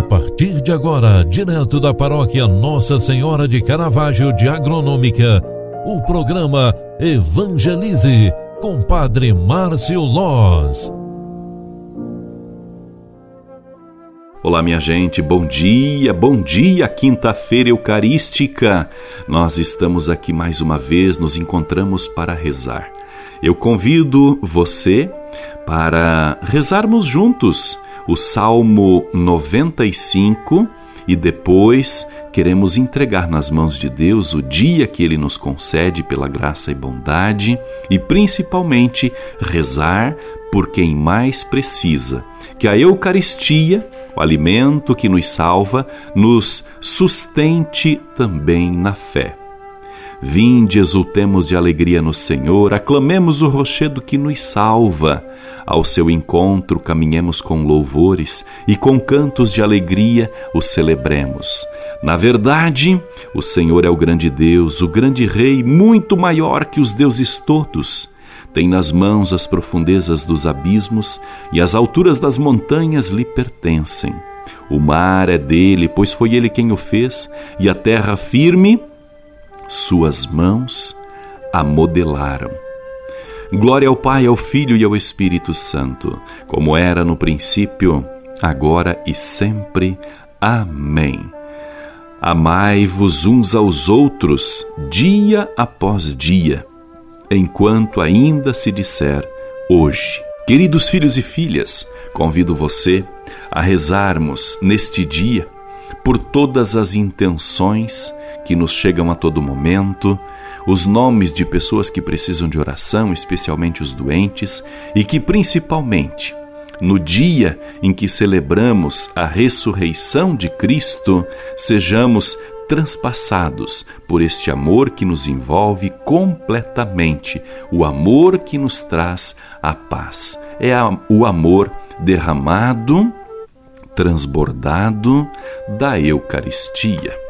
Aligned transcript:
A 0.00 0.02
partir 0.02 0.62
de 0.62 0.72
agora, 0.72 1.22
direto 1.22 1.78
da 1.78 1.92
paróquia 1.92 2.48
Nossa 2.48 2.98
Senhora 2.98 3.46
de 3.46 3.62
Caravaggio 3.62 4.34
de 4.34 4.48
Agronômica, 4.48 5.44
o 5.84 6.00
programa 6.00 6.74
Evangelize 6.98 8.32
com 8.62 8.80
Padre 8.80 9.34
Márcio 9.34 10.00
Loz. 10.00 10.90
Olá, 14.42 14.62
minha 14.62 14.80
gente, 14.80 15.20
bom 15.20 15.46
dia, 15.46 16.14
bom 16.14 16.40
dia, 16.40 16.88
quinta-feira 16.88 17.68
eucarística. 17.68 18.88
Nós 19.28 19.58
estamos 19.58 20.08
aqui 20.08 20.32
mais 20.32 20.62
uma 20.62 20.78
vez, 20.78 21.18
nos 21.18 21.36
encontramos 21.36 22.08
para 22.08 22.32
rezar. 22.32 22.90
Eu 23.42 23.54
convido 23.54 24.38
você 24.40 25.10
para 25.66 26.38
rezarmos 26.40 27.04
juntos 27.04 27.78
o 28.10 28.16
Salmo 28.16 29.06
95 29.14 30.66
e 31.06 31.14
depois 31.14 32.04
queremos 32.32 32.76
entregar 32.76 33.28
nas 33.28 33.52
mãos 33.52 33.78
de 33.78 33.88
Deus 33.88 34.34
o 34.34 34.42
dia 34.42 34.88
que 34.88 35.04
Ele 35.04 35.16
nos 35.16 35.36
concede 35.36 36.02
pela 36.02 36.26
graça 36.26 36.72
e 36.72 36.74
bondade 36.74 37.56
e 37.88 38.00
principalmente 38.00 39.12
rezar 39.40 40.16
por 40.50 40.72
quem 40.72 40.92
mais 40.92 41.44
precisa, 41.44 42.24
que 42.58 42.66
a 42.66 42.76
Eucaristia, 42.76 43.88
o 44.16 44.20
alimento 44.20 44.96
que 44.96 45.08
nos 45.08 45.28
salva, 45.28 45.86
nos 46.12 46.64
sustente 46.80 48.00
também 48.16 48.72
na 48.72 48.92
fé. 48.92 49.39
Vinde, 50.22 50.78
exultemos 50.78 51.48
de 51.48 51.56
alegria 51.56 52.02
no 52.02 52.12
Senhor, 52.12 52.74
aclamemos 52.74 53.40
o 53.40 53.48
rochedo 53.48 54.02
que 54.02 54.18
nos 54.18 54.38
salva. 54.40 55.24
Ao 55.66 55.82
seu 55.82 56.10
encontro 56.10 56.78
caminhemos 56.78 57.40
com 57.40 57.64
louvores 57.64 58.44
e 58.68 58.76
com 58.76 59.00
cantos 59.00 59.50
de 59.50 59.62
alegria 59.62 60.30
o 60.54 60.60
celebremos. 60.60 61.66
Na 62.02 62.16
verdade, 62.16 63.00
o 63.34 63.40
Senhor 63.40 63.84
é 63.84 63.88
o 63.88 63.96
grande 63.96 64.28
Deus, 64.28 64.82
o 64.82 64.88
grande 64.88 65.24
Rei, 65.24 65.62
muito 65.62 66.18
maior 66.18 66.66
que 66.66 66.80
os 66.80 66.92
deuses 66.92 67.38
todos. 67.38 68.10
Tem 68.52 68.68
nas 68.68 68.92
mãos 68.92 69.32
as 69.32 69.46
profundezas 69.46 70.22
dos 70.22 70.46
abismos 70.46 71.18
e 71.50 71.62
as 71.62 71.74
alturas 71.74 72.18
das 72.18 72.36
montanhas 72.36 73.08
lhe 73.08 73.24
pertencem. 73.24 74.14
O 74.68 74.78
mar 74.78 75.28
é 75.30 75.38
dele, 75.38 75.88
pois 75.88 76.12
foi 76.12 76.34
ele 76.34 76.50
quem 76.50 76.72
o 76.72 76.76
fez, 76.76 77.30
e 77.58 77.68
a 77.68 77.74
terra 77.74 78.16
firme 78.16 78.80
suas 79.70 80.26
mãos 80.26 80.96
a 81.52 81.62
modelaram. 81.62 82.50
Glória 83.52 83.88
ao 83.88 83.94
Pai, 83.94 84.26
ao 84.26 84.34
Filho 84.34 84.76
e 84.76 84.82
ao 84.82 84.96
Espírito 84.96 85.54
Santo, 85.54 86.20
como 86.48 86.76
era 86.76 87.04
no 87.04 87.16
princípio, 87.16 88.04
agora 88.42 89.00
e 89.06 89.14
sempre. 89.14 89.96
Amém. 90.40 91.20
Amai-vos 92.20 93.26
uns 93.26 93.54
aos 93.54 93.88
outros, 93.88 94.66
dia 94.90 95.48
após 95.56 96.16
dia, 96.16 96.66
enquanto 97.30 98.00
ainda 98.00 98.52
se 98.52 98.72
disser 98.72 99.26
hoje. 99.70 100.20
Queridos 100.48 100.88
filhos 100.88 101.16
e 101.16 101.22
filhas, 101.22 101.86
convido 102.12 102.56
você 102.56 103.04
a 103.52 103.60
rezarmos 103.60 104.58
neste 104.60 105.04
dia 105.04 105.46
por 106.04 106.18
todas 106.18 106.74
as 106.74 106.96
intenções 106.96 108.12
que 108.44 108.56
nos 108.56 108.72
chegam 108.72 109.10
a 109.10 109.14
todo 109.14 109.42
momento, 109.42 110.18
os 110.66 110.86
nomes 110.86 111.32
de 111.32 111.44
pessoas 111.44 111.88
que 111.90 112.00
precisam 112.00 112.48
de 112.48 112.58
oração, 112.58 113.12
especialmente 113.12 113.82
os 113.82 113.92
doentes, 113.92 114.62
e 114.94 115.04
que 115.04 115.18
principalmente 115.18 116.34
no 116.80 116.98
dia 116.98 117.60
em 117.82 117.92
que 117.92 118.08
celebramos 118.08 119.10
a 119.14 119.26
ressurreição 119.26 120.34
de 120.34 120.48
Cristo, 120.48 121.26
sejamos 121.56 122.38
transpassados 122.68 123.84
por 124.06 124.22
este 124.22 124.50
amor 124.50 124.90
que 124.90 125.04
nos 125.04 125.26
envolve 125.26 125.90
completamente, 126.04 127.42
o 127.70 127.84
amor 127.84 128.38
que 128.38 128.56
nos 128.56 128.82
traz 128.82 129.36
a 129.60 129.74
paz. 129.74 130.40
É 130.58 130.74
o 131.08 131.26
amor 131.26 131.70
derramado, 131.98 133.12
transbordado 133.94 135.28
da 135.68 136.00
Eucaristia. 136.00 137.29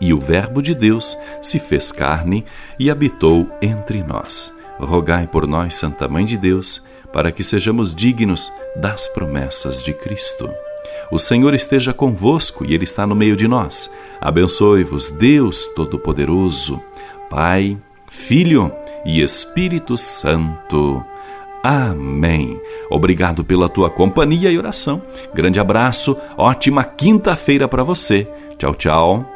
E 0.00 0.12
o 0.12 0.18
Verbo 0.20 0.62
de 0.62 0.74
Deus 0.74 1.16
se 1.40 1.58
fez 1.58 1.90
carne 1.90 2.44
e 2.78 2.90
habitou 2.90 3.48
entre 3.60 4.02
nós. 4.02 4.54
Rogai 4.78 5.26
por 5.26 5.46
nós, 5.46 5.74
Santa 5.74 6.06
Mãe 6.06 6.24
de 6.24 6.36
Deus, 6.36 6.82
para 7.12 7.32
que 7.32 7.42
sejamos 7.42 7.94
dignos 7.94 8.52
das 8.76 9.08
promessas 9.08 9.82
de 9.82 9.92
Cristo. 9.92 10.50
O 11.10 11.18
Senhor 11.18 11.54
esteja 11.54 11.92
convosco 11.94 12.64
e 12.64 12.74
Ele 12.74 12.84
está 12.84 13.06
no 13.06 13.14
meio 13.14 13.36
de 13.36 13.46
nós. 13.46 13.90
Abençoe-vos, 14.20 15.10
Deus 15.10 15.66
Todo-Poderoso, 15.74 16.80
Pai, 17.30 17.78
Filho 18.08 18.72
e 19.04 19.22
Espírito 19.22 19.96
Santo. 19.96 21.04
Amém. 21.62 22.60
Obrigado 22.90 23.44
pela 23.44 23.68
tua 23.68 23.90
companhia 23.90 24.50
e 24.50 24.58
oração. 24.58 25.02
Grande 25.34 25.58
abraço, 25.58 26.16
ótima 26.36 26.84
quinta-feira 26.84 27.66
para 27.66 27.82
você. 27.82 28.28
Tchau, 28.56 28.74
tchau. 28.74 29.35